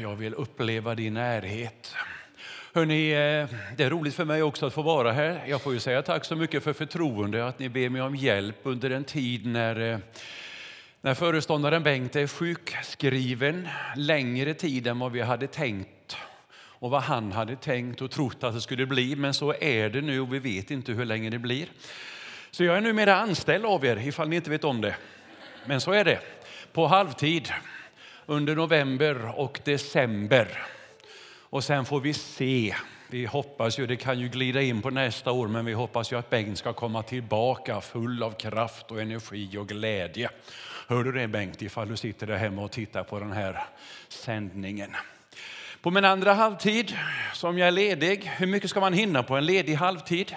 [0.00, 1.94] Jag vill uppleva din närhet.
[2.74, 5.44] Hörrni, eh, det är roligt för mig också att få vara här.
[5.46, 8.56] Jag får ju säga tack så mycket för förtroende att ni ber mig om hjälp
[8.62, 9.98] under en tid när, eh,
[11.00, 16.16] när föreståndaren Bengt är sjukskriven längre tid än vad vi hade tänkt
[16.52, 19.16] och vad han hade tänkt och trott att det skulle bli.
[19.16, 21.66] Men så är det nu och vi vet inte hur länge det blir.
[22.50, 24.96] Så jag är numera anställd av er ifall ni inte vet om det.
[25.66, 26.20] Men så är det.
[26.72, 27.52] På halvtid
[28.26, 30.66] under november och december.
[31.50, 32.74] Och sen får vi se.
[33.10, 36.18] Vi hoppas ju, det kan ju glida in på nästa år, men vi hoppas ju
[36.18, 40.30] att Bengt ska komma tillbaka full av kraft och energi och glädje.
[40.88, 43.64] Hör du det Bengt, ifall du sitter där hemma och tittar på den här
[44.08, 44.96] sändningen.
[45.82, 46.96] På min andra halvtid,
[47.34, 50.36] som jag är ledig, hur mycket ska man hinna på en ledig halvtid?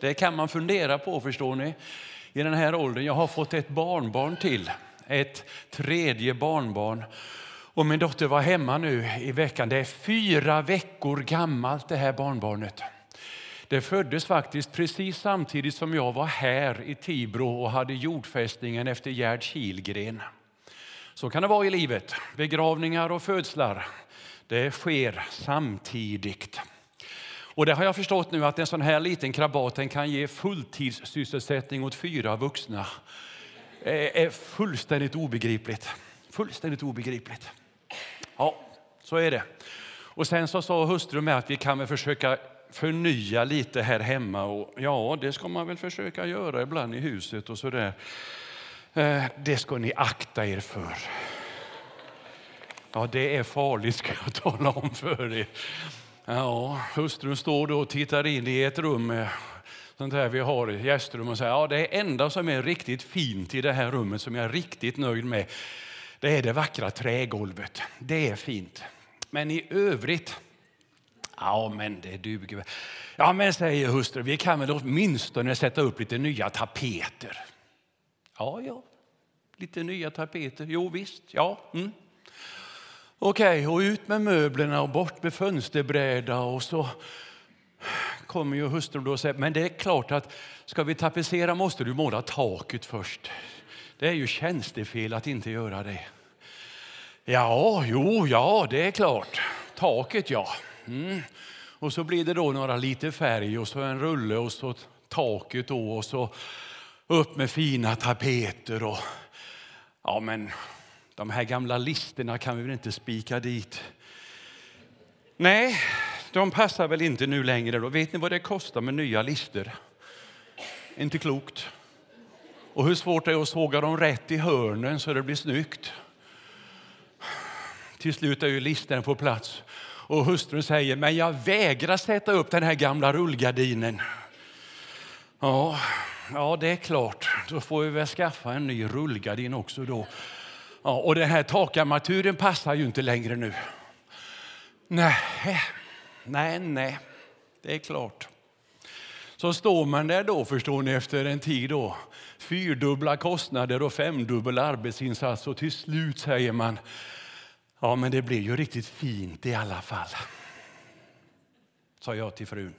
[0.00, 1.74] Det kan man fundera på förstår ni.
[2.32, 4.70] I den här åldern, jag har fått ett barnbarn till,
[5.06, 7.04] ett tredje barnbarn.
[7.74, 9.68] Och min dotter var hemma nu i veckan.
[9.68, 12.82] Det är fyra veckor gammalt det här barnbarnet.
[13.68, 19.10] Det föddes faktiskt precis samtidigt som jag var här i Tibro och hade jordfästningen efter
[19.10, 20.22] Gerd Kilgren.
[21.14, 22.14] Så kan det vara i livet.
[22.36, 23.86] Begravningar och födslar,
[24.46, 26.60] det sker samtidigt.
[27.54, 31.84] Och det har jag förstått nu att en sån här liten krabat kan ge fulltidssysselsättning
[31.84, 32.86] åt fyra vuxna.
[33.84, 35.88] Det är fullständigt obegripligt.
[36.30, 37.50] Fullständigt obegripligt.
[38.36, 38.60] Ja,
[39.02, 39.42] så är det.
[40.14, 42.38] Och sen så sa hustrun med att vi kan väl försöka
[42.70, 44.44] förnya lite här hemma.
[44.44, 47.92] Och ja, det ska man väl försöka göra ibland i huset och så där.
[48.94, 50.96] Eh, det ska ni akta er för.
[52.92, 55.46] Ja, det är farligt ska jag tala om för er.
[56.24, 59.28] Ja, hustrun står då och tittar in i ett rum med
[60.02, 63.54] sånt här vi har i gästrum och säger ja, det enda som är riktigt fint
[63.54, 65.46] i det här rummet som jag är riktigt nöjd med
[66.20, 67.82] det är det vackra trägolvet.
[67.98, 68.84] Det är fint.
[69.30, 70.36] Men i övrigt,
[71.36, 72.64] ja men det duger.
[73.16, 77.38] Ja men säger hustrun, vi kan väl åtminstone sätta upp lite nya tapeter.
[78.38, 78.82] Ja, ja,
[79.56, 80.66] lite nya tapeter.
[80.68, 81.60] Jo visst, ja.
[81.74, 81.92] Mm.
[83.18, 86.88] Okej, och ut med möblerna och bort med fönsterbräda och så
[88.26, 90.32] kommer ju hustrun då och säger, men det är klart att
[90.64, 93.30] ska vi tapetsera måste du måla taket först.
[93.98, 96.00] Det är ju tjänstefel att inte göra det.
[97.24, 99.40] Ja, jo, ja, det är klart.
[99.74, 100.48] Taket, ja.
[100.86, 101.20] Mm.
[101.82, 104.74] Och så blir det då några liter färg och så en rulle och så
[105.08, 106.34] taket då och så
[107.06, 108.98] upp med fina tapeter och
[110.04, 110.50] ja, men
[111.14, 113.82] de här gamla listerna kan vi väl inte spika dit.
[115.36, 115.76] Nej,
[116.32, 117.78] de passar väl inte nu längre.
[117.78, 117.88] Då.
[117.88, 119.74] Vet ni vad det kostar med nya lister?
[120.96, 121.68] Inte klokt.
[122.74, 125.92] Och hur svårt det är att såga dem rätt i hörnen så det blir snyggt.
[127.98, 129.62] Till slut är ju listen på plats
[130.12, 134.00] och hustrun säger, men jag vägrar sätta upp den här gamla rullgardinen.
[135.40, 135.78] Ja,
[136.32, 140.06] ja det är klart, då får vi väl skaffa en ny rullgardin också då.
[140.82, 143.52] Ja, och den här takarmaturen passar ju inte längre nu.
[144.88, 145.16] Nej,
[146.24, 146.98] nej, nej,
[147.62, 148.28] det är klart.
[149.36, 151.96] Så står man där då, förstår ni, efter en tid då.
[152.38, 156.78] Fyrdubbla kostnader och femdubbel arbetsinsats och till slut säger man,
[157.80, 160.08] ja men det blir ju riktigt fint i alla fall.
[162.00, 162.74] Sa jag till frun.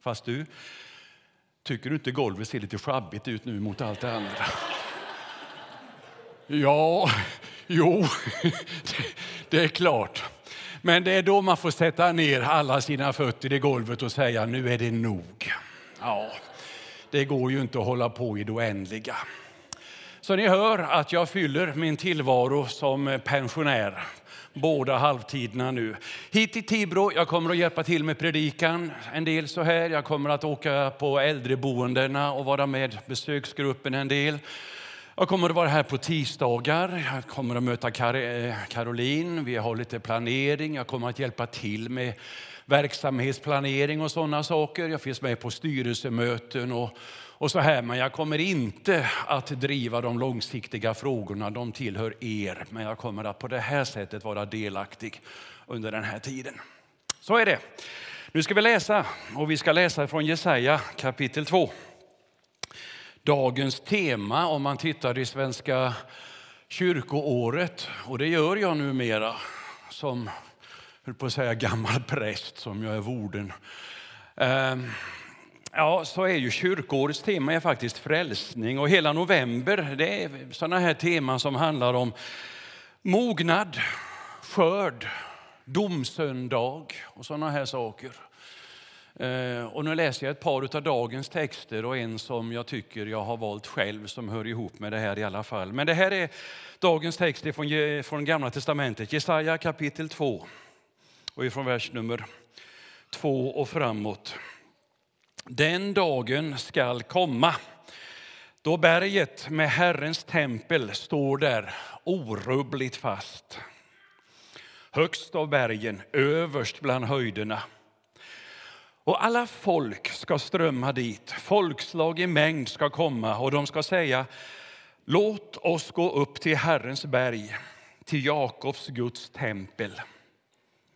[0.00, 0.46] Fast du,
[1.62, 4.44] tycker du inte golvet ser lite sjabbigt ut nu mot allt det andra?
[6.46, 7.10] Ja,
[7.66, 8.06] jo,
[9.48, 10.24] det är klart.
[10.84, 14.46] Men det är då man får sätta ner alla sina fötter i golvet och säga
[14.46, 15.52] nu är det nog.
[16.00, 16.30] Ja,
[17.10, 19.16] det går ju inte att hålla på i det oändliga.
[20.20, 24.02] Så ni hör att jag fyller min tillvaro som pensionär
[24.52, 25.96] båda halvtiderna nu.
[26.30, 29.90] Hit till Tibro, jag kommer att hjälpa till med predikan en del så här.
[29.90, 34.38] Jag kommer att åka på äldreboendena och vara med besöksgruppen en del.
[35.16, 37.10] Jag kommer att vara här på tisdagar.
[37.14, 39.44] Jag kommer att möta Kar eh, Caroline.
[39.44, 40.74] Vi har lite planering.
[40.74, 42.14] Jag kommer att hjälpa till med
[42.64, 44.88] verksamhetsplanering och sådana saker.
[44.88, 46.90] Jag finns med på styrelsemöten och,
[47.38, 47.82] och så här.
[47.82, 51.50] Men jag kommer inte att driva de långsiktiga frågorna.
[51.50, 52.64] De tillhör er.
[52.70, 55.20] Men jag kommer att på det här sättet vara delaktig
[55.66, 56.54] under den här tiden.
[57.20, 57.58] Så är det.
[58.32, 59.06] Nu ska vi läsa
[59.36, 61.70] och vi ska läsa från Jesaja kapitel 2
[63.24, 65.94] dagens tema om man tittar i Svenska
[66.68, 67.88] kyrkoåret.
[68.06, 69.34] Och det gör jag numera
[69.90, 70.30] som
[71.04, 73.52] höll på att säga gammal präst som jag är vorden.
[74.36, 74.90] Ehm,
[75.72, 80.78] ja, så är ju kyrkoårets tema är faktiskt frälsning och hela november det är sådana
[80.78, 82.12] här teman som handlar om
[83.02, 83.80] mognad,
[84.42, 85.08] skörd,
[85.64, 88.12] domsöndag och sådana här saker.
[89.22, 93.06] Eh, och nu läser jag ett par av dagens texter och en som jag tycker
[93.06, 95.72] jag har valt själv som hör ihop med det här i alla fall.
[95.72, 96.28] Men det här är
[96.78, 100.46] dagens text från, från Gamla Testamentet, Jesaja kapitel 2
[101.34, 102.24] och ifrån vers nummer
[103.10, 104.34] 2 och framåt.
[105.44, 107.54] Den dagen skall komma
[108.62, 113.58] då berget med Herrens tempel står där orubbligt fast.
[114.90, 117.62] Högst av bergen, överst bland höjderna.
[119.04, 124.26] Och alla folk ska strömma dit, folkslag i mängd ska komma och de ska säga
[125.04, 127.56] Låt oss gå upp till Herrens berg,
[128.04, 130.00] till Jakobs Guds tempel.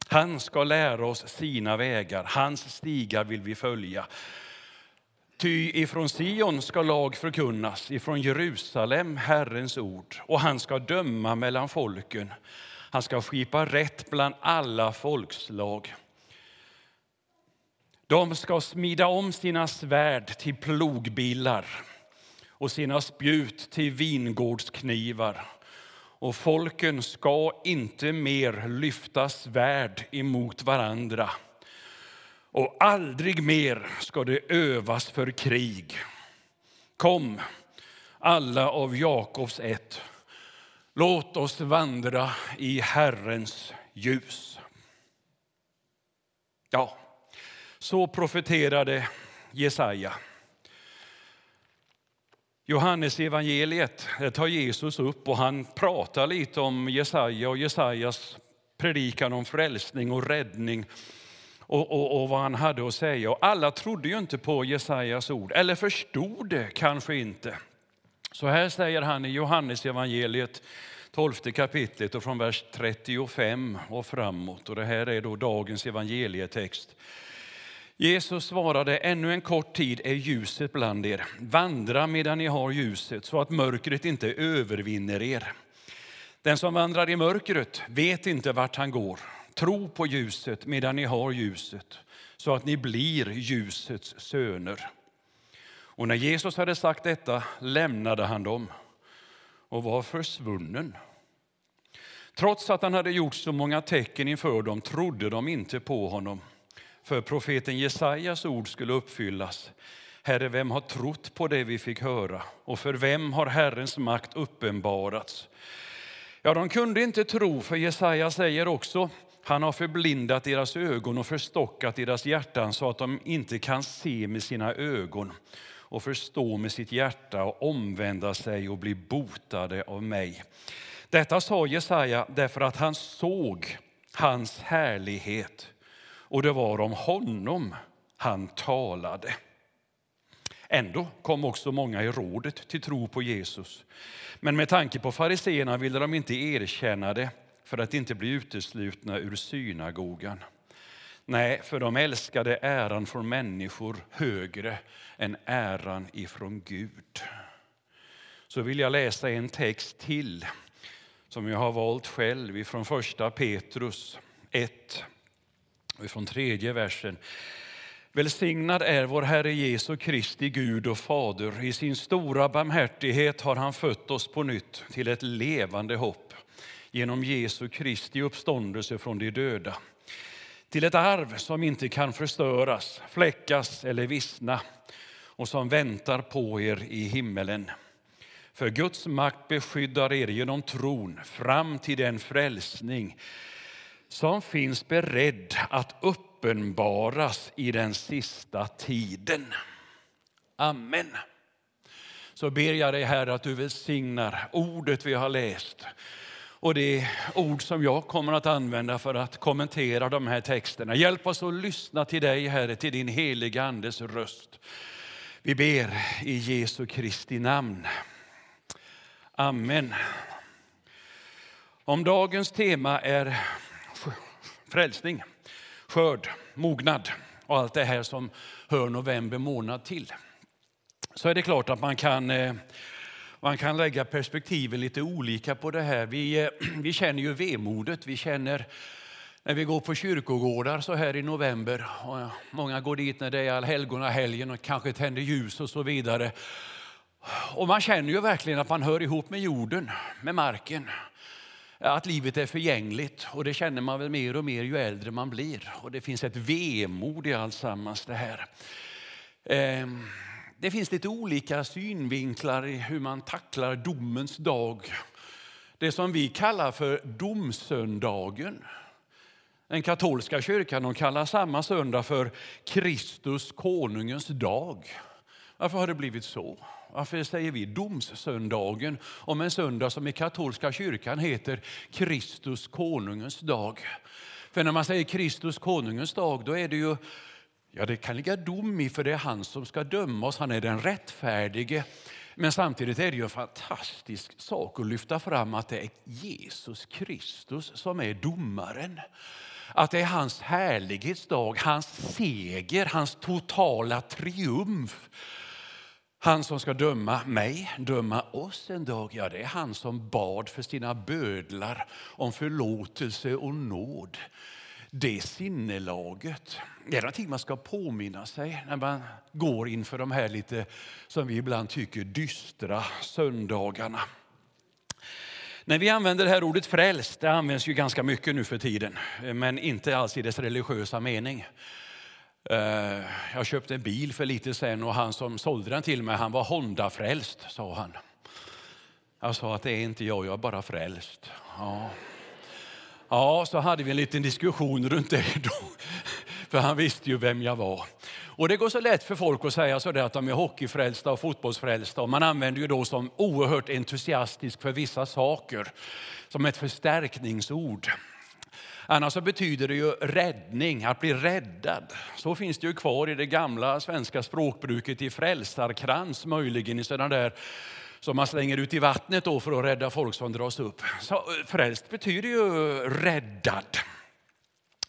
[0.08, 4.06] Han ska lära oss sina vägar, hans stigar vill vi följa.
[5.36, 11.68] Ty ifrån Sion ska lag förkunnas, ifrån Jerusalem Herrens ord, och han ska döma mellan
[11.68, 12.32] folken.
[12.90, 15.94] Han ska skipa rätt bland alla folkslag.
[18.08, 21.66] De ska smida om sina svärd till plogbillar
[22.48, 25.46] och sina spjut till vingårdsknivar.
[26.18, 31.30] Och folken ska inte mer lyfta svärd emot varandra.
[32.50, 35.96] Och aldrig mer ska det övas för krig.
[36.96, 37.40] Kom,
[38.18, 40.00] alla av Jakobs ett.
[40.94, 44.58] Låt oss vandra i Herrens ljus.
[46.70, 46.98] Ja,
[47.86, 49.08] så profeterade
[49.50, 50.12] Jesaja.
[52.64, 58.36] Johannes evangeliet tar Jesus upp och han pratar lite om Jesaja och Jesajas
[58.78, 60.84] predikan om frälsning och räddning
[61.60, 63.30] och, och, och, vad han hade att säga.
[63.30, 67.58] Och alla trodde ju inte på Jesajas ord, eller förstod det kanske inte.
[68.32, 70.62] Så här säger han i Johannes evangeliet
[71.10, 74.68] 12 kapitlet och från vers 35 och framåt.
[74.68, 76.96] Och det här är då dagens evangelietext.
[77.98, 81.24] Jesus svarade, ännu en kort tid är ljuset bland er.
[81.38, 85.52] Vandra medan ni har ljuset så att mörkret inte övervinner er.
[86.42, 89.20] Den som vandrar i mörkret vet inte vart han går.
[89.54, 91.98] Tro på ljuset medan ni har ljuset
[92.36, 94.88] så att ni blir ljusets söner.
[95.78, 98.68] Och när Jesus hade sagt detta lämnade han dem
[99.68, 100.96] och var försvunnen.
[102.34, 106.40] Trots att han hade gjort så många tecken inför dem trodde de inte på honom.
[107.06, 109.70] För profeten Jesajas ord skulle uppfyllas.
[110.22, 112.42] Herre, vem har trott på det vi fick höra?
[112.64, 115.48] Och för vem har Herrens makt uppenbarats?
[116.42, 119.10] Ja, de kunde inte tro, för Jesaja säger också
[119.44, 124.28] han har förblindat deras ögon och förstockat deras hjärtan så att de inte kan se
[124.28, 125.32] med sina ögon
[125.68, 130.42] och förstå med sitt hjärta och omvända sig och bli botade av mig.
[131.10, 133.76] Detta sa Jesaja därför att han såg
[134.12, 135.68] hans härlighet
[136.28, 137.74] och det var om honom
[138.16, 139.34] han talade.
[140.68, 143.84] Ändå kom också många i rådet till tro på Jesus.
[144.40, 147.30] Men med tanke på fariseerna ville de inte erkänna det
[147.64, 150.40] för att inte bli uteslutna ur synagogan.
[151.24, 154.78] Nej, för de älskade äran från människor högre
[155.16, 157.20] än äran ifrån Gud.
[158.48, 160.46] Så vill jag läsa en text till
[161.28, 164.18] som jag har valt själv ifrån första Petrus
[164.50, 165.04] 1
[165.98, 167.16] och från tredje versen.
[168.12, 171.64] Välsignad är vår Herre Jesu Kristi Gud och Fader.
[171.64, 176.34] I sin stora barmhärtighet har han fött oss på nytt till ett levande hopp
[176.90, 179.76] genom Jesu Kristi uppståndelse från de döda.
[180.70, 184.60] Till ett arv som inte kan förstöras, fläckas eller vissna
[185.36, 187.70] och som väntar på er i himmelen.
[188.54, 193.16] För Guds makt beskyddar er genom tron fram till den frälsning
[194.08, 199.54] som finns beredd att uppenbaras i den sista tiden.
[200.56, 201.16] Amen.
[202.34, 205.86] Så ber jag dig, Herre, att du välsignar ordet vi har läst
[206.60, 210.94] och det ord som jag kommer att använda för att kommentera de här texterna.
[210.94, 214.58] Hjälp oss att lyssna till dig, Herre, till din heliga Andes röst.
[215.42, 215.90] Vi ber
[216.22, 217.86] i Jesu Kristi namn.
[219.32, 219.94] Amen.
[221.84, 223.36] Om dagens tema är
[224.76, 225.22] frälsning,
[225.88, 227.08] skörd, mognad
[227.46, 228.30] och allt det här som
[228.68, 230.12] hör november månad till
[231.14, 232.54] så är det klart att man kan eh,
[233.40, 236.06] man kan lägga perspektiven lite olika på det här.
[236.06, 238.06] Vi, eh, vi känner ju vemodet.
[238.06, 238.66] Vi känner
[239.42, 241.86] när vi går på kyrkogårdar så här i november.
[242.04, 242.18] Och
[242.50, 246.32] många går dit när det är allhelgonahelgen och kanske tänder ljus och så vidare.
[247.54, 249.90] Och man känner ju verkligen att man hör ihop med jorden,
[250.22, 250.90] med marken
[251.78, 255.30] att livet är förgängligt och det känner man väl mer och mer ju äldre man
[255.30, 255.72] blir.
[255.82, 258.46] Och det finns ett vemod i alltsammans det här.
[259.44, 260.06] Ehm,
[260.58, 264.92] det finns lite olika synvinklar i hur man tacklar domens dag.
[265.78, 268.64] Det som vi kallar för domsöndagen.
[269.68, 272.30] Den katolska kyrkan de kallar samma söndag för
[272.64, 274.86] Kristus konungens dag.
[275.56, 276.58] Varför har det blivit så?
[276.92, 283.80] Varför säger vi domssöndagen om en söndag som i katolska kyrkan heter Kristus konungens dag?
[284.52, 286.96] För när man säger Kristus konungens dag då är det ju,
[287.70, 290.50] ja det kan ligga dom i för det är han som ska döma oss, han
[290.50, 291.84] är den rättfärdige.
[292.34, 296.86] Men samtidigt är det ju en fantastisk sak att lyfta fram att det är Jesus
[296.86, 299.00] Kristus som är domaren.
[299.74, 305.08] Att det är hans härlighetsdag, hans seger, hans totala triumf
[306.26, 310.48] han som ska döma mig, döma oss en dag, ja det är han som bad
[310.48, 314.18] för sina bödlar om förlåtelse och nåd.
[314.90, 319.00] Det sinnelaget, det är någonting man ska påminna sig när man
[319.32, 320.66] går inför de här lite,
[321.06, 324.00] som vi ibland tycker, dystra söndagarna.
[325.64, 328.98] När vi använder det här ordet frälst, det används ju ganska mycket nu för tiden,
[329.34, 331.46] men inte alls i dess religiösa mening.
[332.50, 333.00] Eh,
[333.34, 336.32] jag köpte en bil för lite sen och han som sålde den till mig han
[336.32, 337.92] var Honda-frälst, sa han.
[339.20, 341.30] Jag sa att det är inte jag, jag är bara frälst.
[341.58, 341.90] Ja.
[343.08, 345.50] ja, så hade vi en liten diskussion runt det då.
[346.48, 347.84] För han visste ju vem jag var.
[348.24, 351.20] Och det går så lätt för folk att säga så att de är hockeyfrälsta och
[351.20, 352.02] fotbollsfrälsta.
[352.02, 355.72] Och man använder ju då som oerhört entusiastisk för vissa saker,
[356.28, 357.88] som ett förstärkningsord.
[358.86, 361.92] Annars så betyder det ju räddning, att bli räddad.
[362.16, 367.08] Så finns det ju kvar i det gamla svenska språkbruket i frälsarkrans, möjligen i sådana
[367.16, 367.34] där
[368.00, 370.82] som man slänger ut i vattnet då för att rädda folk som dras upp.
[371.00, 372.40] Så eh, frälst betyder ju
[372.88, 373.78] räddad.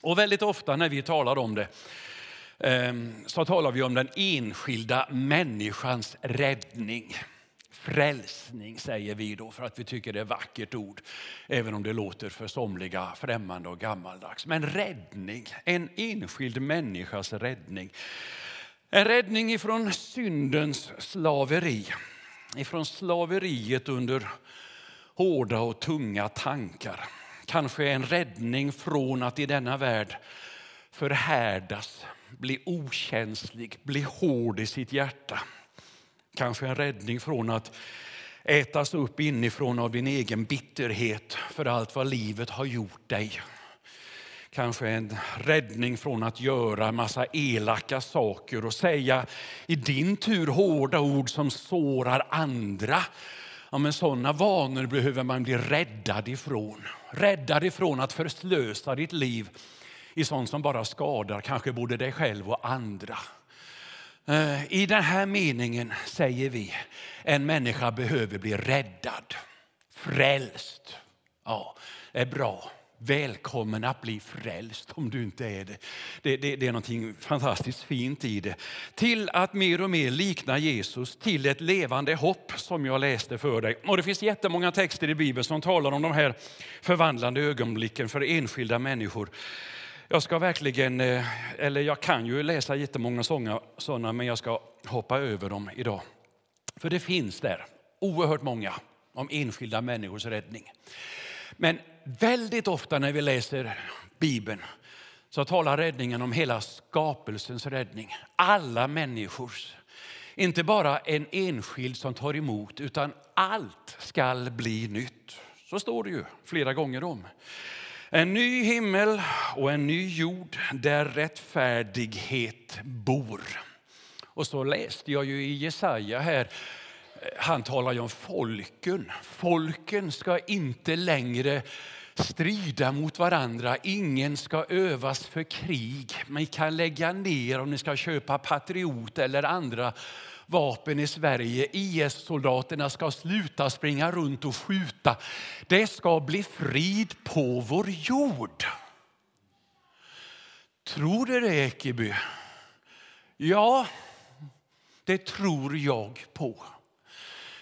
[0.01, 1.67] Och väldigt ofta när vi talar om det
[2.59, 7.15] ehm, så talar vi om den enskilda människans räddning.
[7.87, 11.01] Frälsning säger vi då för att vi tycker det är ett vackert ord.
[11.47, 14.45] Även om det låter för somliga främmande och gammaldags.
[14.45, 17.93] Men räddning, en enskild människas räddning.
[18.89, 21.85] En räddning ifrån syndens slaveri.
[22.57, 24.27] Ifrån slaveriet under
[25.15, 27.05] hårda och tunga tankar.
[27.45, 30.17] Kanske en räddning från att i denna värld
[30.91, 32.05] förhärdas,
[32.37, 35.39] bli okänslig, bli hård i sitt hjärta
[36.37, 37.71] Kanske en räddning från att
[38.43, 43.41] ätas upp inifrån av din egen bitterhet för allt vad livet har gjort dig.
[44.49, 49.25] Kanske en räddning från att göra massa elaka saker och säga
[49.65, 53.03] i din tur hårda ord som sårar andra.
[53.71, 56.83] Ja, men sådana vanor behöver man bli räddad ifrån.
[57.09, 59.49] Räddad ifrån att förslösa ditt liv
[60.13, 63.17] i sånt som bara skadar kanske både dig själv och andra.
[64.29, 66.73] Eh, I den här meningen säger vi
[67.23, 69.35] en människa behöver bli räddad,
[69.95, 70.97] frälst.
[71.45, 71.75] Ja,
[72.11, 72.71] det är bra.
[72.99, 75.77] Välkommen att bli frälst om du inte är det.
[76.21, 76.55] Det, det.
[76.55, 78.55] det är något fantastiskt fint i det.
[78.95, 83.61] Till att mer och mer likna Jesus, till ett levande hopp som jag läste för
[83.61, 83.79] dig.
[83.85, 86.33] Och det finns jättemånga texter i Bibeln som talar om de här
[86.81, 89.29] förvandlande ögonblicken för enskilda människor.
[90.09, 91.25] Jag ska verkligen, eh,
[91.57, 93.23] eller jag kan ju läsa jättemånga
[93.77, 96.01] sådana, men jag ska hoppa över dem idag.
[96.75, 97.65] För det finns där
[97.99, 98.73] oerhört många
[99.13, 100.71] om enskilda människors räddning.
[101.51, 103.79] Men väldigt ofta när vi läser
[104.19, 104.61] Bibeln
[105.29, 108.15] så talar räddningen om hela skapelsens räddning.
[108.35, 109.75] Alla människors.
[110.35, 115.35] Inte bara en enskild som tar emot, utan allt skall bli nytt.
[115.69, 117.23] Så står det ju flera gånger om.
[118.09, 119.21] En ny himmel
[119.55, 123.41] och en ny jord där rättfärdighet bor.
[124.25, 126.49] Och så läste jag ju i Jesaja här,
[127.21, 129.11] eh, han talar ju om folken.
[129.23, 131.61] Folken ska inte längre
[132.15, 133.77] strida mot varandra.
[133.83, 136.13] Ingen ska övas för krig.
[136.27, 139.93] Man kan lägga ner om ni ska köpa Patriot eller andra
[140.47, 141.67] vapen i Sverige.
[141.71, 145.17] IS-soldaterna ska sluta springa runt och skjuta.
[145.67, 148.63] Det ska bli frid på vår jord.
[150.83, 152.13] Tror du det, Ekeby?
[153.37, 153.87] Ja,
[155.03, 156.63] det tror jag på.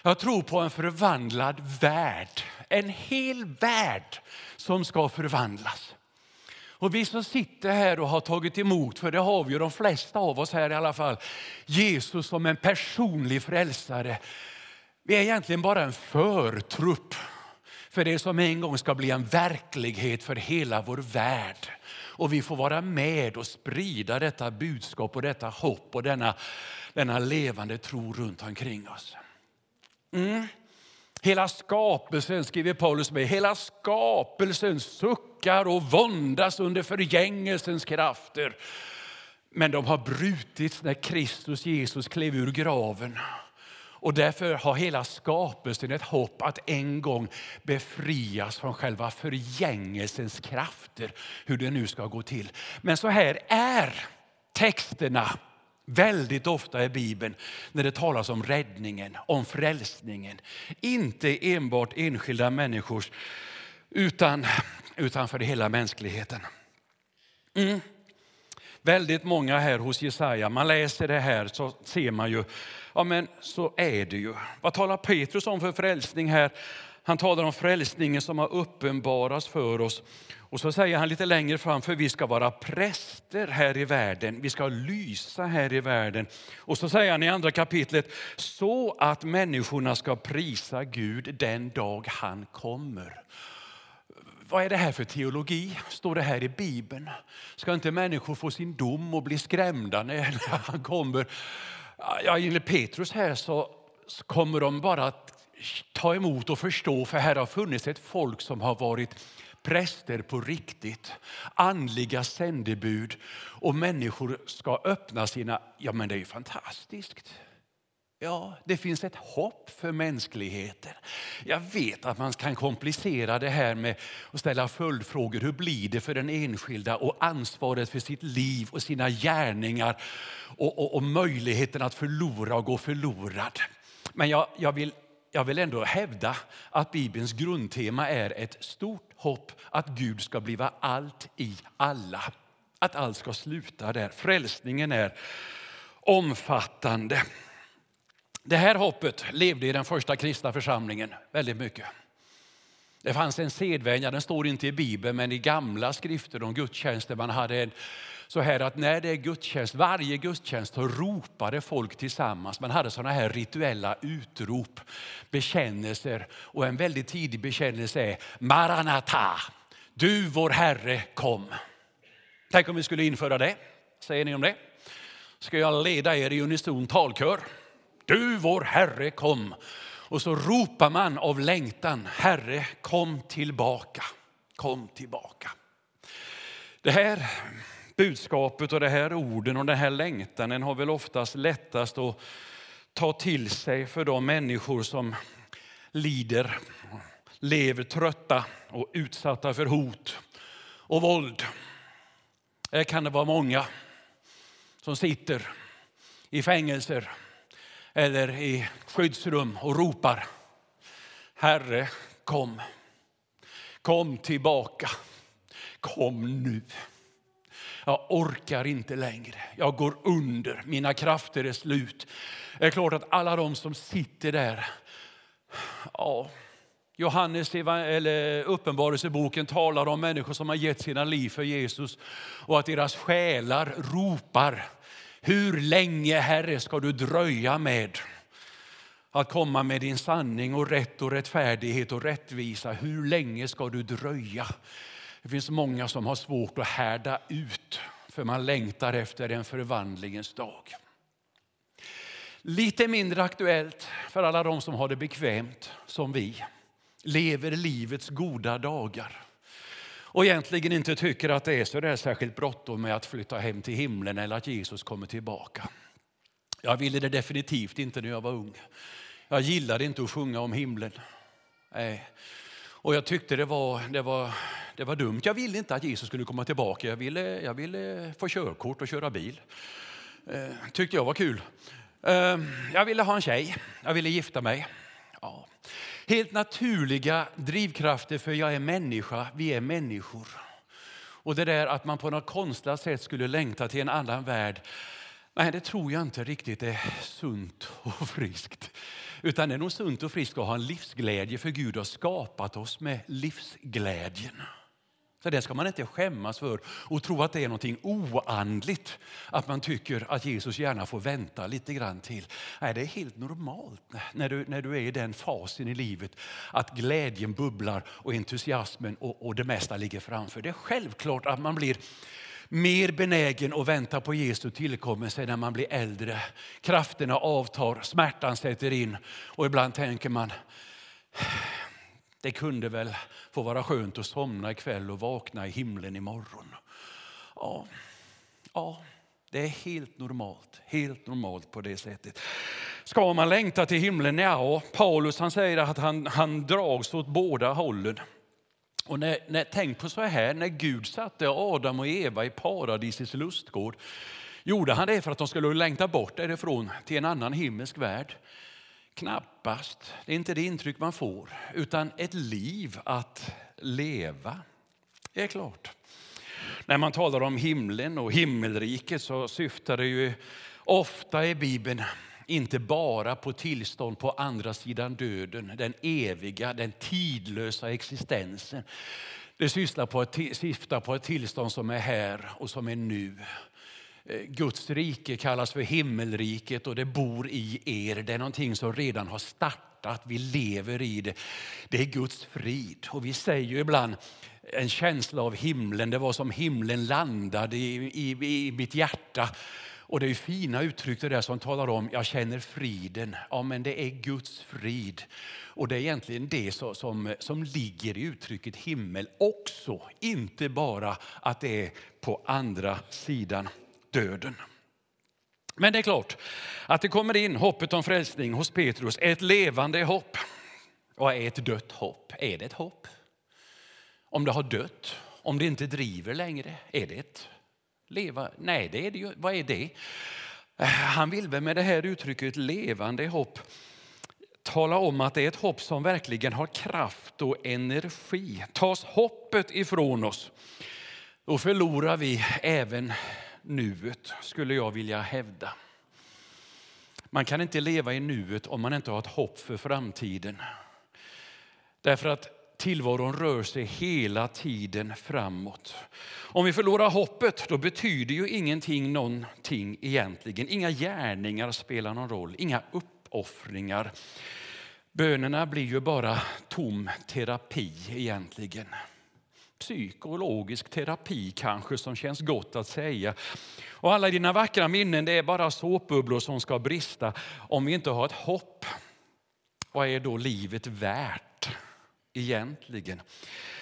[0.02, 2.42] Jag tror på en förvandlad värld.
[2.68, 4.18] En hel värld
[4.56, 5.95] som ska förvandlas.
[6.78, 9.70] Och vi som sitter här och har tagit emot, för det har vi ju de
[9.70, 11.16] flesta av oss här i alla fall,
[11.66, 14.18] Jesus som en personlig frälsare.
[15.02, 17.14] Vi är egentligen bara en förtrupp
[17.90, 21.68] för det som en gång ska bli en verklighet för hela vår värld.
[21.92, 26.34] Och vi får vara med och sprida detta budskap och detta hopp och denna,
[26.92, 29.16] denna levande tro runt omkring oss.
[30.12, 30.46] Mm.
[31.26, 38.56] Hela skapelsen, skriver Paulus med, hela skapelsen suckar och våndas under förgängelsens krafter.
[39.50, 43.18] Men de har brutits när Kristus Jesus klev ur graven.
[44.00, 47.28] Och därför har hela skapelsen ett hopp att en gång
[47.62, 51.12] befrias från själva förgängelsens krafter,
[51.46, 52.52] hur det nu ska gå till.
[52.80, 53.94] Men så här är
[54.52, 55.38] texterna
[55.86, 57.34] väldigt ofta i Bibeln
[57.72, 60.40] när det talas om räddningen, om frälsningen.
[60.80, 63.10] Inte enbart enskilda människors,
[63.90, 64.46] utan,
[64.96, 66.40] utan för hela mänskligheten.
[67.54, 67.80] Mm.
[68.82, 72.44] Väldigt många här hos Jesaja, man läser det här så ser man ju,
[72.94, 74.34] ja men så är det ju.
[74.60, 76.50] Vad talar Petrus om för frälsning här?
[77.06, 80.02] Han talar om frälsningen som har uppenbarats för oss.
[80.38, 84.40] Och så säger han lite längre fram, för vi ska vara präster här i världen.
[84.40, 86.26] Vi ska lysa här i världen.
[86.58, 92.06] Och så säger han i andra kapitlet, så att människorna ska prisa Gud den dag
[92.08, 93.22] han kommer.
[94.48, 95.78] Vad är det här för teologi?
[95.88, 97.10] Står det här i Bibeln?
[97.56, 101.26] Ska inte människor få sin dom och bli skrämda när han kommer?
[102.24, 103.70] Ja, enligt Petrus här så
[104.26, 105.35] kommer de bara att
[105.92, 109.14] ta emot och förstå, för här har funnits ett folk som har varit
[109.62, 111.12] präster på riktigt,
[111.54, 113.16] andliga sändebud
[113.60, 115.60] och människor ska öppna sina...
[115.78, 117.34] Ja, men det är ju fantastiskt.
[118.18, 120.92] Ja, det finns ett hopp för mänskligheten.
[121.44, 123.96] Jag vet att man kan komplicera det här med
[124.30, 125.40] att ställa följdfrågor.
[125.40, 130.02] Hur blir det för den enskilda och ansvaret för sitt liv och sina gärningar
[130.56, 133.58] och, och, och möjligheten att förlora och gå förlorad.
[134.12, 134.92] Men jag, jag, vill,
[135.36, 136.36] jag vill ändå hävda
[136.70, 142.32] att Bibelns grundtema är ett stort hopp att Gud ska bliva allt i alla.
[142.78, 144.08] Att allt ska sluta där.
[144.08, 145.14] Frälsningen är
[146.00, 147.22] omfattande.
[148.42, 151.86] Det här hoppet levde i den första kristna församlingen väldigt mycket.
[153.02, 157.14] Det fanns en sedvänja, den står inte i Bibeln, men i gamla skrifter om gudstjänster.
[157.14, 157.70] Man hade en,
[158.28, 162.60] så här att när det är gudstjänst, varje gudstjänst så ropade folk tillsammans.
[162.60, 164.80] Man hade sådana här rituella utrop,
[165.30, 166.26] bekännelser.
[166.32, 169.30] Och en väldigt tidig bekännelse är Maranata,
[169.94, 171.46] du vår Herre kom.
[172.50, 173.56] Tänk om vi skulle införa det.
[174.00, 174.54] Säger ni om det?
[175.38, 177.40] Ska jag leda er i unison talkör?
[178.04, 179.54] Du vår Herre kom.
[180.08, 184.02] Och så ropar man av längtan, Herre kom tillbaka,
[184.56, 185.50] kom tillbaka.
[186.82, 187.30] Det här
[187.96, 192.20] budskapet och det här orden och den här längtanen har väl oftast lättast att
[192.92, 195.14] ta till sig för de människor som
[195.90, 196.58] lider,
[197.38, 200.18] lever trötta och utsatta för hot
[200.64, 201.42] och våld.
[202.72, 203.66] Här kan det vara många
[204.82, 205.48] som sitter
[206.30, 207.10] i fängelser
[207.92, 210.26] eller i skyddsrum och ropar
[211.38, 211.88] Herre,
[212.24, 212.60] kom.
[213.82, 214.90] Kom tillbaka.
[215.80, 216.62] Kom nu.
[217.88, 219.36] Jag orkar inte längre.
[219.56, 220.62] Jag går under.
[220.64, 222.06] Mina krafter är slut.
[222.58, 224.66] Det är klart att alla de som sitter där,
[225.92, 226.30] ja,
[226.96, 231.98] Johannes eller uppenbarelseboken talar om människor som har gett sina liv för Jesus
[232.46, 234.64] och att deras själar ropar
[235.20, 237.98] hur länge, Herre, ska du dröja med
[239.10, 242.72] att komma med din sanning och rätt och rättfärdighet och rättvisa?
[242.72, 244.46] Hur länge ska du dröja?
[245.26, 250.34] Det finns många som har svårt att härda ut för man längtar efter en förvandlingens
[250.34, 250.62] dag.
[252.42, 256.44] Lite mindre aktuellt för alla de som har det bekvämt som vi.
[257.02, 259.22] Lever livets goda dagar
[259.88, 263.62] och egentligen inte tycker att det är så där särskilt bråttom med att flytta hem
[263.62, 265.68] till himlen eller att Jesus kommer tillbaka.
[266.60, 268.54] Jag ville det definitivt inte när jag var ung.
[269.28, 270.92] Jag gillade inte att sjunga om himlen.
[271.72, 272.04] Nej.
[272.86, 274.30] Och jag tyckte det var, det, var,
[274.76, 275.20] det var dumt.
[275.24, 276.88] Jag ville inte att Jesus skulle komma tillbaka.
[276.88, 279.40] Jag ville, jag ville få körkort och köra bil.
[280.30, 281.40] Eh, tyckte jag var kul.
[282.02, 282.38] Eh,
[282.74, 283.56] jag ville ha en tjej.
[283.84, 284.66] Jag ville gifta mig.
[285.20, 285.46] Ja.
[286.06, 290.28] Helt naturliga drivkrafter för jag är människa, vi är människor.
[290.98, 294.60] Och det där att man på något konstlat sätt skulle längta till en annan värld,
[295.34, 298.70] nej det tror jag inte riktigt är sunt och friskt.
[299.26, 302.56] Utan det är nog sunt och friskt att ha en livsglädje för Gud har skapat
[302.56, 304.42] oss med livsglädjen.
[305.22, 308.98] Så det ska man inte skämmas för och tro att det är någonting oandligt
[309.30, 312.26] att man tycker att Jesus gärna får vänta lite grann till.
[312.60, 316.16] Nej, det är helt normalt när du, när du är i den fasen i livet
[316.52, 320.42] att glädjen bubblar och entusiasmen och, och det mesta ligger framför.
[320.42, 321.76] Det är självklart att man blir
[322.48, 326.20] mer benägen att vänta på Jesu tillkommelse när man blir äldre.
[326.60, 330.32] Krafterna avtar, smärtan sätter in och ibland tänker man
[332.20, 332.94] det kunde väl
[333.30, 336.54] få vara skönt att somna ikväll och vakna i himlen imorgon.
[337.34, 337.66] Ja,
[338.54, 338.82] ja,
[339.30, 340.60] det är helt normalt.
[340.66, 342.20] Helt normalt på det sättet.
[342.84, 344.18] Ska man längta till himlen?
[344.18, 348.00] Ja, Paulus han säger att han, han dras åt båda hållen.
[348.86, 353.14] Och när, när, tänk på så här, när Gud satte Adam och Eva i paradisets
[353.14, 353.76] lustgård,
[354.42, 358.16] gjorde han det för att de skulle längta bort därifrån till en annan himmelsk värld?
[358.94, 359.94] Knappast.
[360.06, 364.40] Det är inte det intryck man får, utan ett liv att leva.
[365.12, 365.70] Det är klart.
[366.66, 370.12] När man talar om himlen och himmelriket så syftar det ju
[370.64, 371.82] ofta i Bibeln
[372.26, 378.62] inte bara på tillstånd på andra sidan döden, den eviga, den tidlösa existensen.
[379.36, 383.18] Det syftar på ett, syftar på ett tillstånd som är här och som är nu.
[384.04, 388.02] Eh, Guds rike kallas för himmelriket och det bor i er.
[388.02, 390.02] Det är någonting som redan har startat.
[390.04, 391.18] Vi lever i det.
[391.68, 392.86] Det är Guds frid.
[392.90, 393.96] Och vi säger ju ibland
[394.52, 395.90] en känsla av himlen.
[395.90, 398.10] Det var som himlen landade i, i,
[398.46, 399.28] i mitt hjärta.
[399.88, 403.16] Och det är fina uttryck det där som talar om jag känner friden.
[403.30, 405.02] Ja, men det är Guds frid.
[405.44, 409.80] Och det är egentligen det som, som, som ligger i uttrycket himmel också.
[410.00, 411.70] Inte bara att det är
[412.00, 413.48] på andra sidan
[413.90, 414.34] döden.
[415.56, 416.16] Men det är klart
[416.66, 420.16] att det kommer in hoppet om frälsning hos Petrus, ett levande hopp.
[420.94, 422.12] Vad är ett dött hopp?
[422.18, 422.86] Är det ett hopp?
[424.10, 427.28] Om det har dött, om det inte driver längre, är det ett
[427.88, 428.30] leva?
[428.38, 429.12] Nej, det är det ju.
[429.16, 429.70] vad är det?
[430.56, 433.38] Eh, han vill väl med det här uttrycket levande hopp
[434.42, 438.44] tala om att det är ett hopp som verkligen har kraft och energi.
[438.52, 440.30] Tas hoppet ifrån oss,
[441.24, 442.92] då förlorar vi även
[443.42, 445.52] nuet, skulle jag vilja hävda.
[447.10, 450.42] Man kan inte leva i nuet om man inte har ett hopp för framtiden.
[451.80, 455.74] Därför att tillvaron rör sig hela tiden framåt.
[456.08, 460.48] Om vi förlorar hoppet då betyder ju ingenting någonting egentligen.
[460.48, 463.92] Inga gärningar spelar någon roll, inga uppoffringar.
[464.92, 468.66] Bönerna blir ju bara tom terapi egentligen
[469.58, 473.14] psykologisk terapi kanske som känns gott att säga.
[473.68, 477.12] Och alla dina vackra minnen det är bara såpbubblor som ska brista
[477.48, 478.64] om vi inte har ett hopp.
[479.72, 481.22] Vad är då livet värt
[482.16, 483.02] egentligen?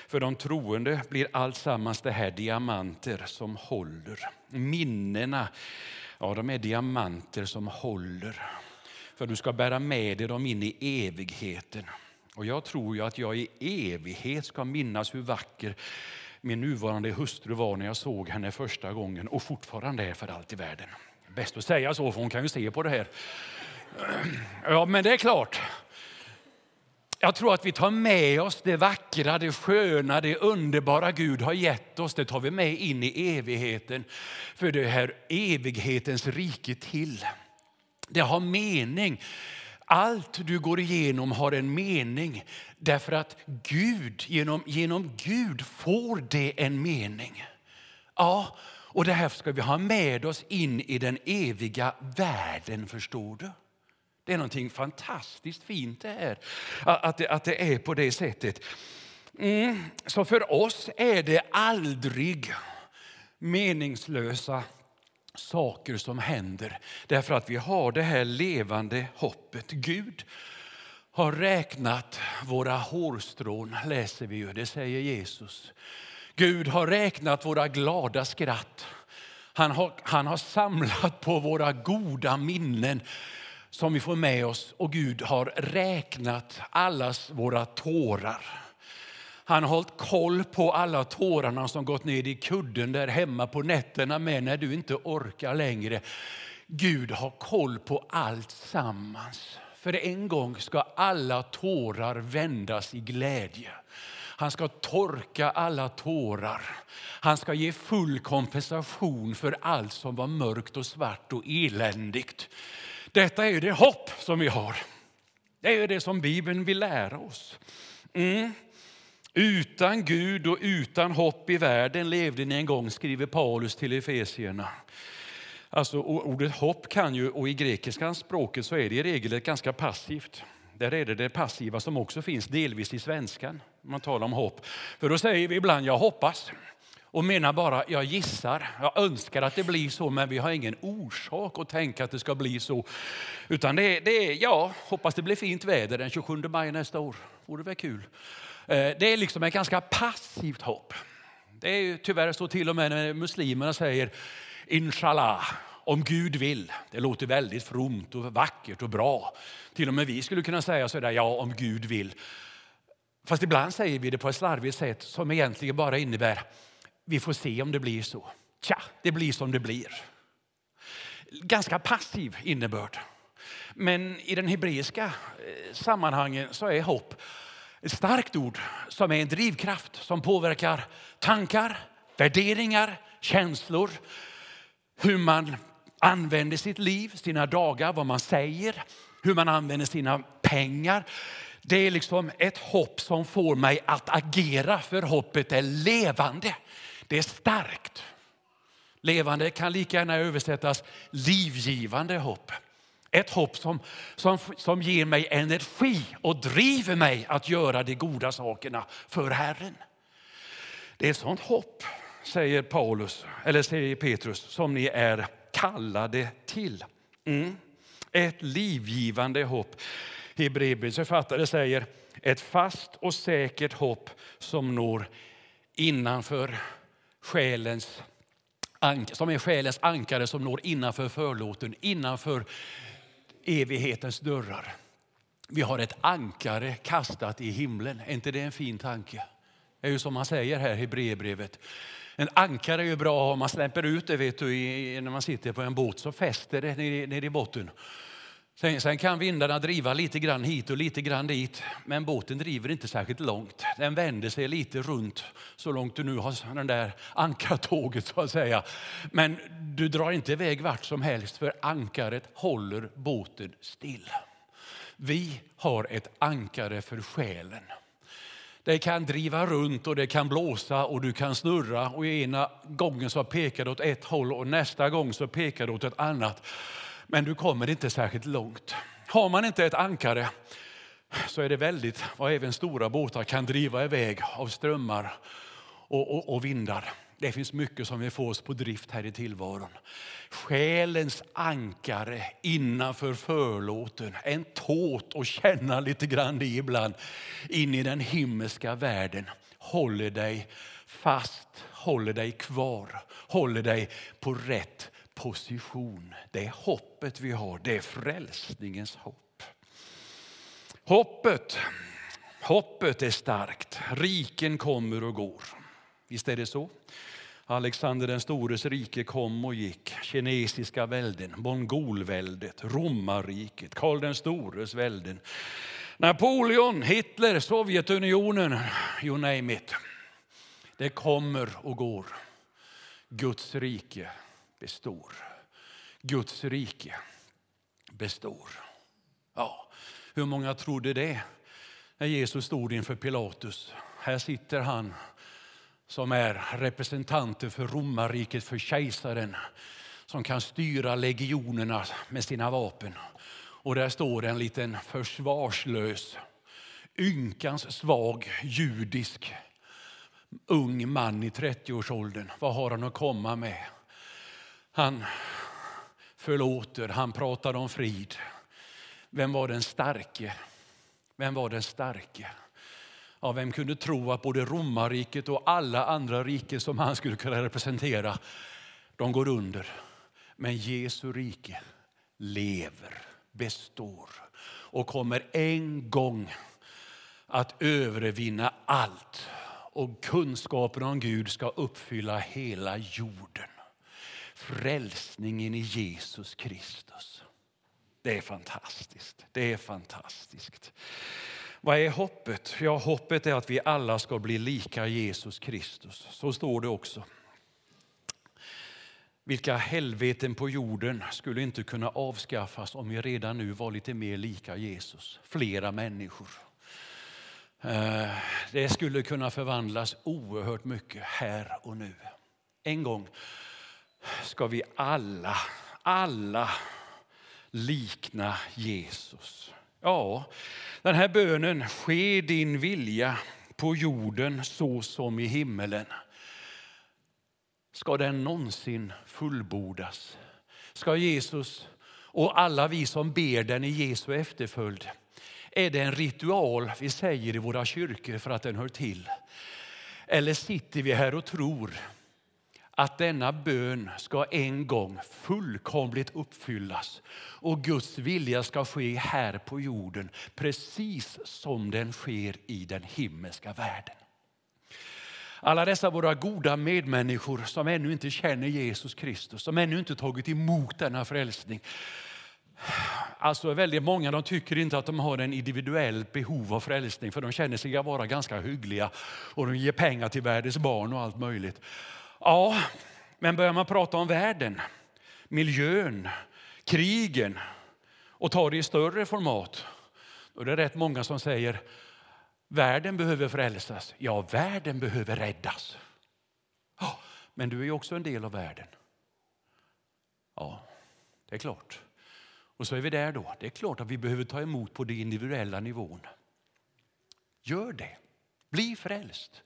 [0.09, 4.19] För de troende blir alltsammans det här diamanter som håller.
[4.49, 5.49] Minnena,
[6.19, 8.43] ja de är diamanter som håller.
[9.17, 11.85] För du ska bära med dig dem in i evigheten.
[12.35, 13.49] Och jag tror ju att jag i
[13.93, 15.75] evighet ska minnas hur vacker
[16.41, 20.53] min nuvarande hustru var när jag såg henne första gången och fortfarande är för allt
[20.53, 20.89] i världen.
[21.35, 23.09] Bäst att säga så, för hon kan ju se på det här.
[24.65, 25.61] Ja, men det är klart.
[27.25, 31.53] Jag tror att vi tar med oss det vackra, det sköna, det underbara Gud har
[31.53, 32.15] gett oss.
[32.15, 34.05] Det tar vi med in i evigheten.
[34.57, 37.25] För det här evighetens rike till.
[38.09, 39.21] Det har mening.
[39.85, 42.45] Allt du går igenom har en mening
[42.79, 47.45] därför att Gud, genom, genom Gud får det en mening.
[48.17, 53.37] Ja, och det här ska vi ha med oss in i den eviga världen, förstår
[53.37, 53.51] du?
[54.25, 56.39] Det är någonting fantastiskt fint det här,
[56.85, 58.61] att det, att det är på det sättet.
[59.39, 59.85] Mm.
[60.07, 62.53] Så för oss är det aldrig
[63.39, 64.63] meningslösa
[65.35, 69.71] saker som händer därför att vi har det här levande hoppet.
[69.71, 70.25] Gud
[71.11, 74.53] har räknat våra hårstrån, läser vi ju.
[74.53, 75.73] Det säger Jesus.
[76.37, 78.87] Gud har räknat våra glada skratt.
[79.53, 83.01] Han har, han har samlat på våra goda minnen
[83.75, 88.47] som vi får med oss och Gud har räknat allas våra tårar.
[89.45, 93.63] Han har hållit koll på alla tårarna som gått ner i kudden där hemma på
[93.63, 96.01] nätterna med när du inte orkar längre.
[96.67, 99.59] Gud har koll på allt sammans.
[99.77, 103.71] För en gång ska alla tårar vändas i glädje.
[104.37, 106.63] Han ska torka alla tårar.
[107.21, 112.49] Han ska ge full kompensation för allt som var mörkt och svart och eländigt.
[113.15, 114.77] Detta är det hopp som vi har.
[115.61, 117.59] Det är det som Bibeln vill lära oss.
[118.13, 118.53] Mm.
[119.35, 124.69] Utan Gud och utan hopp i världen levde ni en gång, skriver Paulus till Efesierna.
[125.71, 129.45] Alltså, ordet hopp kan ju, och i grekiskans språket så är det i regel ett
[129.45, 130.43] ganska passivt.
[130.79, 133.63] Där är det det passiva som också finns delvis i svenskan.
[133.83, 134.67] Man talar om hopp.
[135.01, 136.53] För då säger vi ibland jag hoppas
[137.15, 140.77] och menar bara jag gissar, jag önskar att det blir så men vi har ingen
[140.81, 142.85] orsak att tänka att det ska bli så.
[143.49, 147.17] Utan det det är ja, hoppas det blir fint väder den 27 maj nästa år.
[147.47, 148.07] Vore väl kul.
[148.67, 150.95] Eh, det är liksom ett ganska passivt hopp.
[151.61, 154.11] Det är ju tyvärr så till och med när muslimerna säger
[154.67, 155.45] inshallah,
[155.85, 156.73] om Gud vill.
[156.91, 159.37] Det låter väldigt fromt och vackert och bra.
[159.75, 162.15] Till och med vi skulle kunna säga sådär, ja om Gud vill.
[163.27, 166.43] Fast ibland säger vi det på ett slarvigt sätt som egentligen bara innebär,
[167.05, 168.31] vi får se om det blir så.
[168.63, 169.95] Tja, det blir som det blir.
[171.31, 172.99] Ganska passiv innebörd.
[173.75, 177.15] Men i den hebreiska eh, sammanhangen så är hopp
[177.83, 180.85] ett starkt ord som är en drivkraft som påverkar
[181.19, 181.79] tankar,
[182.17, 183.91] värderingar, känslor,
[185.01, 185.57] hur man
[185.99, 188.85] använder sitt liv, sina dagar, vad man säger,
[189.23, 191.05] hur man använder sina pengar.
[191.63, 196.55] Det är liksom ett hopp som får mig att agera för hoppet är levande.
[197.09, 198.03] Det är starkt.
[199.01, 202.53] Levande kan lika gärna översättas livgivande hopp.
[203.11, 203.81] Ett hopp som,
[204.17, 209.75] som, som ger mig energi och driver mig att göra de goda sakerna för Herren.
[210.97, 211.83] Det är ett sånt hopp,
[212.25, 216.85] säger Paulus, eller säger Petrus, som ni är kallade till.
[217.25, 217.57] Mm.
[218.13, 219.77] Ett livgivande hopp.
[220.37, 221.87] Hebreerbrevets författare säger
[222.23, 225.09] ett fast och säkert hopp som når
[225.75, 226.57] innanför
[227.25, 228.03] själens
[229.13, 232.45] som är själens ankare som når innanför förlåten, innanför
[233.45, 234.75] evighetens dörrar.
[235.49, 238.01] Vi har ett ankare kastat i himlen.
[238.07, 239.25] Är inte det en fin tanke?
[239.81, 241.59] Det är ju som man säger här i Hebreerbrevet.
[242.17, 244.47] En ankare är ju bra om man släpper ut det vet du,
[245.01, 247.71] när man sitter på en båt så fäster det nere i botten.
[248.57, 252.71] Sen, sen, kan vindarna driva lite grann hit och lite grann dit, men båten driver
[252.71, 253.65] inte särskilt långt.
[253.79, 255.25] Den vänder sig lite runt
[255.57, 258.63] så långt du nu har den där ankartåget så att säga.
[259.13, 264.11] Men du drar inte iväg vart som helst för ankaret håller båten still.
[264.97, 267.63] Vi har ett ankare för själen.
[268.65, 273.11] Det kan driva runt och det kan blåsa och du kan snurra och ena gången
[273.11, 276.43] så pekar det åt ett håll och nästa gång så pekar det åt ett annat
[277.07, 278.75] men du kommer inte särskilt långt.
[279.07, 280.29] Har man inte ett ankare
[281.29, 285.17] så är det väldigt vad även stora båtar kan driva iväg av strömmar
[285.89, 286.93] och, och, och vindar.
[287.19, 289.69] Det finns mycket som vill få oss på drift här i tillvaron.
[290.31, 296.95] Själens ankare innanför förlåten, en tåt att känna lite grann i ibland,
[297.49, 300.49] in i den himmelska världen, håller dig
[300.87, 303.89] fast, håller dig kvar, håller dig
[304.21, 306.15] på rätt position.
[306.31, 309.43] Det är hoppet vi har, det är frälsningens hopp.
[310.85, 311.59] Hoppet,
[312.43, 313.81] hoppet är starkt.
[313.93, 315.43] Riken kommer och går.
[316.09, 316.71] Visst är det så?
[317.47, 319.95] Alexander den stores rike kom och gick.
[320.03, 325.21] Kinesiska välden, mongolväldet, romarriket, Karl den stores välden.
[325.97, 328.59] Napoleon, Hitler, Sovjetunionen,
[329.03, 329.75] you name it.
[330.77, 332.07] Det kommer och går.
[333.09, 334.11] Guds rike
[334.65, 335.13] består.
[336.03, 336.95] Guds rike
[337.93, 338.49] består.
[339.35, 339.69] Ja,
[340.15, 341.21] hur många trodde det
[341.99, 343.73] när Jesus stod inför Pilatus?
[343.99, 344.95] Här sitter han
[345.87, 349.37] som är representanter för romarriket, för kejsaren
[350.07, 352.95] som kan styra legionerna med sina vapen.
[353.37, 356.17] Och där står en liten försvarslös,
[356.99, 359.35] ynkans svag judisk
[360.47, 362.33] ung man i 30-årsåldern.
[362.39, 363.65] Vad har han att komma med?
[364.77, 365.05] Han
[366.17, 368.15] förlåter, han pratar om frid.
[369.11, 370.35] Vem var den starke?
[371.17, 372.31] Vem var den starke?
[373.21, 377.43] Ja, vem kunde tro att både romarriket och alla andra riken som han skulle kunna
[377.43, 378.19] representera,
[378.97, 379.67] de går under.
[380.37, 381.61] Men Jesu rike
[382.19, 384.11] lever, består
[384.47, 386.35] och kommer en gång
[387.27, 389.29] att övervinna allt.
[389.73, 393.54] Och kunskapen om Gud ska uppfylla hela jorden
[394.45, 397.23] frälsningen i Jesus Kristus.
[398.03, 399.27] Det är fantastiskt.
[399.33, 400.73] Det är fantastiskt.
[401.61, 402.57] Vad är hoppet?
[402.61, 406.07] Ja, hoppet är att vi alla ska bli lika Jesus Kristus.
[406.11, 407.03] Så står det också.
[409.25, 414.17] Vilka helveten på jorden skulle inte kunna avskaffas om vi redan nu var lite mer
[414.17, 415.21] lika Jesus?
[415.23, 416.29] Flera människor.
[417.61, 418.17] Eh,
[418.53, 421.95] det skulle kunna förvandlas oerhört mycket här och nu.
[422.63, 423.09] En gång
[424.23, 425.37] ska vi alla,
[425.83, 426.51] alla
[427.51, 429.53] likna Jesus.
[429.81, 430.25] Ja,
[430.83, 433.19] den här bönen, ske din vilja
[433.57, 435.87] på jorden så som i himmelen.
[437.73, 440.19] Ska den någonsin fullbordas?
[440.73, 441.69] Ska Jesus
[442.15, 444.89] och alla vi som ber den i Jesu efterföljd,
[445.51, 449.09] är det en ritual vi säger i våra kyrkor för att den hör till?
[450.07, 451.75] Eller sitter vi här och tror
[452.77, 459.61] att denna bön ska en gång fullkomligt uppfyllas och Guds vilja ska ske här på
[459.61, 463.95] jorden precis som den sker i den himmelska världen.
[465.41, 470.29] Alla dessa våra goda medmänniskor som ännu inte känner Jesus Kristus, som ännu inte tagit
[470.29, 471.61] emot denna frälsning.
[473.19, 477.21] Alltså väldigt många de tycker inte att de har en individuell behov av frälsning för
[477.21, 478.91] de känner sig vara ganska hyggliga
[479.35, 481.61] och de ger pengar till världens barn och allt möjligt.
[482.27, 482.63] Ja,
[483.19, 484.61] men börjar man prata om världen,
[485.29, 486.09] miljön,
[486.65, 487.39] krigen
[488.01, 489.65] och tar det i större format,
[490.35, 491.61] då är det rätt många som säger
[492.49, 493.95] världen behöver frälsas.
[493.99, 495.79] Ja, världen behöver räddas.
[496.81, 496.99] Ja,
[497.35, 498.69] men du är ju också en del av världen.
[500.37, 500.67] Ja,
[501.29, 501.81] det är klart.
[502.57, 503.35] Och så är vi där då.
[503.41, 506.01] Det är klart att vi behöver ta emot på den individuella nivån.
[507.43, 507.97] Gör det.
[508.51, 509.43] Bli frälst.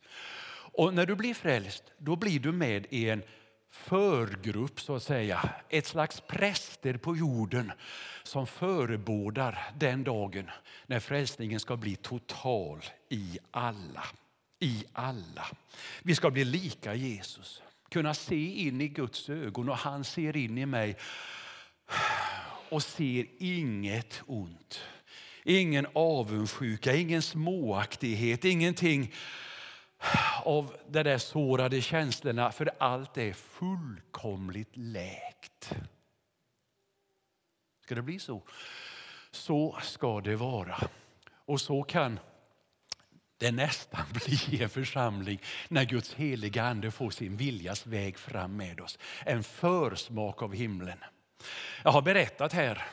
[0.79, 3.23] Och när du blir frälst, då blir du med i en
[3.71, 5.51] förgrupp, så att säga.
[5.69, 7.73] Ett slags präster på jorden
[8.23, 10.51] som förebådar den dagen
[10.87, 14.05] när frälsningen ska bli total i alla.
[14.61, 15.47] I alla.
[16.03, 20.59] Vi ska bli lika Jesus, kunna se in i Guds ögon och han ser in
[20.59, 20.97] i mig
[22.69, 24.81] och ser inget ont.
[25.45, 29.13] Ingen avundsjuka, ingen småaktighet, ingenting
[30.45, 35.73] av de där sårade känslorna, för allt är fullkomligt läkt.
[37.85, 38.43] Ska det bli så?
[39.31, 40.79] Så ska det vara.
[41.45, 42.19] Och så kan
[43.39, 48.81] det nästan bli en församling när Guds heliga Ande får sin viljas väg fram med
[48.81, 48.99] oss.
[49.25, 50.99] En försmak av himlen.
[51.85, 52.87] Jag har berättat här,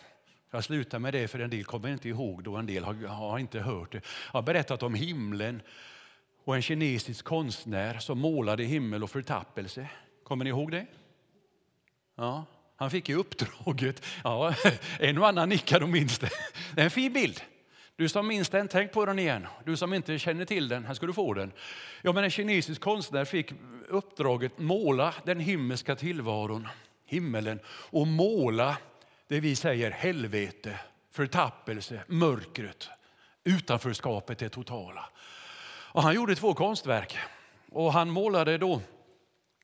[0.52, 3.08] jag slutar med det för en del kommer inte ihåg det och en del har,
[3.08, 4.02] har inte hört det.
[4.26, 5.62] Jag har berättat om himlen
[6.46, 9.90] och en kinesisk konstnär som målade himmel och förtappelse.
[10.24, 10.86] Kommer ni ihåg det?
[12.16, 14.06] Ja, han fick ju uppdraget.
[14.24, 14.56] Ja,
[15.00, 16.30] en och annan nickar och minns det.
[16.76, 17.42] Det är en fin bild.
[17.96, 19.48] Du som minns den, tänk på den igen.
[19.66, 21.52] Du som inte känner till den, här ska du få den.
[22.02, 23.52] Ja, men en kinesisk konstnär fick
[23.88, 26.68] uppdraget måla den himmelska tillvaron,
[27.06, 28.78] himmelen, och måla
[29.28, 30.80] det vi säger helvete,
[31.12, 32.90] förtappelse, mörkret,
[33.44, 35.10] utanförskapet, det totala.
[35.96, 37.18] Och han gjorde två konstverk.
[37.72, 38.82] Och han målade då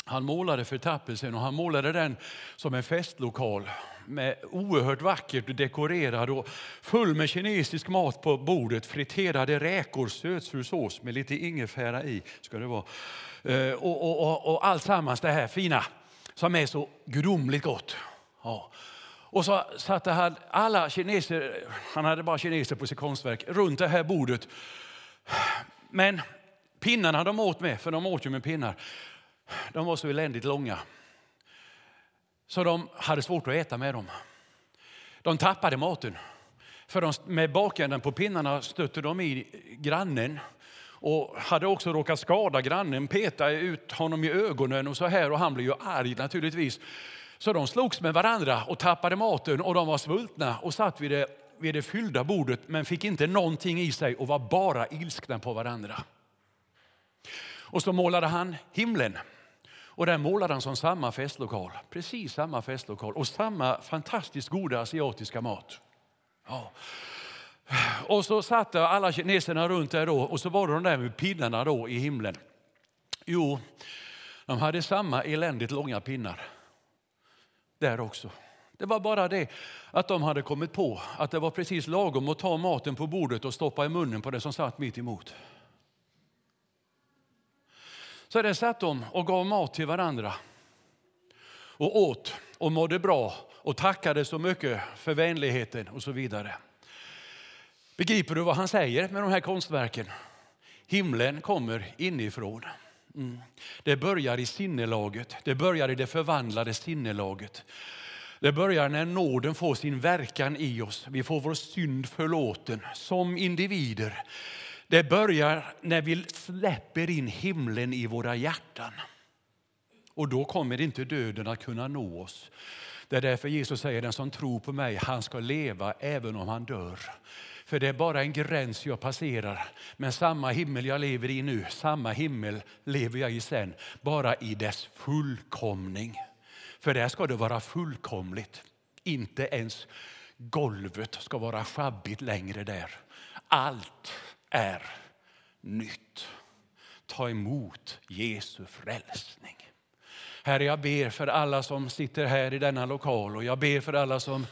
[0.06, 2.17] han målade förtappelsen och han målade den
[2.56, 3.70] som en festlokal
[4.06, 6.48] med oerhört vackert dekorerad och
[6.82, 8.86] full med kinesisk mat på bordet.
[8.86, 12.22] Friterade räkor, sötsursås med lite ingefära i.
[12.41, 12.84] Ska det vara.
[13.44, 15.86] Eh, och, och, och, och allt sammans det här fina
[16.34, 17.96] som är så gudomligt gott.
[18.44, 18.72] Ja.
[19.08, 23.88] Och så satte han alla kineser, han hade bara kineser på sitt konstverk, runt det
[23.88, 24.48] här bordet
[25.91, 26.21] men
[26.80, 28.75] pinnarna de åt med, för de åt ju med pinnar,
[29.73, 30.77] de var så eländigt långa.
[32.47, 34.08] Så de hade svårt att äta med dem.
[35.21, 36.17] De tappade maten.
[36.88, 39.47] För de, med bakänden på pinnarna stötte de i
[39.80, 40.39] grannen
[40.84, 45.39] och hade också råkat skada grannen, peta ut honom i ögonen och så här och
[45.39, 46.80] han blev ju arg naturligtvis.
[47.38, 51.12] Så de slogs med varandra och tappade maten och de var svultna och satt vid
[51.12, 55.39] det vid det fyllda bordet men fick inte någonting i sig och var bara ilskna
[55.39, 56.04] på varandra.
[57.71, 59.17] Och så målade han himlen.
[59.74, 65.41] Och där målade han som samma festlokal, precis samma festlokal och samma fantastiskt goda asiatiska
[65.41, 65.80] mat.
[66.47, 66.71] Ja.
[68.08, 71.17] Och så satt alla kineserna runt där då och så var det de där med
[71.17, 72.36] pinnarna då i himlen.
[73.26, 73.60] Jo,
[74.45, 76.41] de hade samma eländigt långa pinnar
[77.80, 78.30] där också.
[78.82, 79.50] Det var bara det
[79.91, 83.46] att de hade kommit på att det var precis lagom att ta maten på bordet
[83.46, 85.36] och stoppa i munnen på det som satt mitt emot.
[88.27, 90.34] Så där satt de och gav mat till varandra
[91.54, 96.56] och åt och mådde bra och tackade så mycket för vänligheten och så vidare.
[97.98, 100.06] Begriper du vad han säger med de här konstverken?
[100.88, 102.65] Himlen kommer inifrån.
[103.15, 103.40] Mm.
[103.84, 107.63] Det börjar i sinnelaget, det börjar i det förvandlade sinnelaget.
[108.42, 111.06] Det börjar när nåden får sin verkan i oss.
[111.10, 114.23] Vi får vår synd förlåten som individer.
[114.87, 118.94] Det börjar när vi släpper in himlen i våra hjärtan.
[120.13, 122.52] Och då kommer inte döden att kunna nå oss.
[123.08, 126.48] Det är därför Jesus säger den som tror på mig, han ska leva även om
[126.48, 127.00] han dör.
[127.65, 129.67] För det är bara en gräns jag passerar.
[129.98, 133.73] Men samma himmel jag lever i nu, samma himmel lever jag i sen.
[134.02, 136.17] Bara i dess fullkomning.
[136.82, 138.63] För där ska det vara fullkomligt.
[139.04, 139.88] Inte ens
[140.38, 142.92] golvet ska vara sjabbigt längre där.
[143.48, 144.13] Allt
[144.50, 144.84] är
[145.62, 146.27] nytt.
[147.06, 149.56] Ta emot Jesu frälsning.
[150.44, 153.94] Herre, jag ber för alla som sitter här i denna lokal och jag ber för
[153.94, 154.48] alla som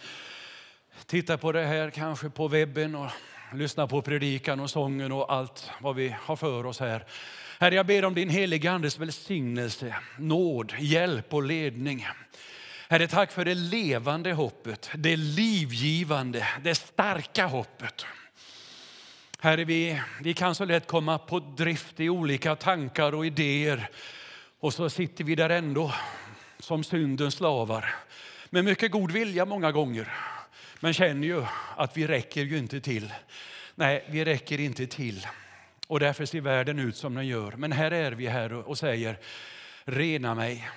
[1.06, 3.12] tittar på det här, kanske på webben och
[3.54, 7.06] lyssnar på predikan och sången och allt vad vi har för oss här.
[7.62, 12.08] Herre, jag ber om din heliga Andes välsignelse, nåd, hjälp och ledning.
[12.90, 18.06] Herre, tack för det levande hoppet, det livgivande, det starka hoppet.
[19.40, 23.90] Herre, vi, vi kan så lätt komma på drift i olika tankar och idéer
[24.60, 25.94] och så sitter vi där ändå
[26.60, 27.96] som syndens slavar
[28.50, 30.14] med mycket god vilja många gånger.
[30.80, 31.46] Men känner ju
[31.76, 33.14] att vi räcker ju inte till.
[33.76, 35.28] Nej, vi räcker inte till.
[35.90, 37.52] Och därför ser världen ut som den gör.
[37.52, 39.20] Men här är vi här och säger,
[39.86, 40.70] rena mig,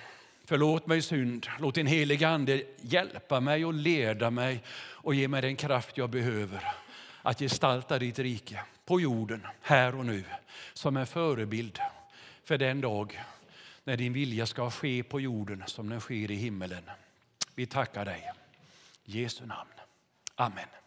[0.45, 5.41] förlåt mig synd, låt din heliga Ande hjälpa mig och leda mig och ge mig
[5.41, 6.73] den kraft jag behöver
[7.21, 10.23] att gestalta ditt rike på jorden, här och nu,
[10.73, 11.79] som en förebild
[12.43, 13.19] för den dag
[13.83, 16.83] när din vilja ska ske på jorden som den sker i himmelen.
[17.55, 18.31] Vi tackar dig.
[19.05, 19.69] I Jesu namn.
[20.35, 20.82] Amen.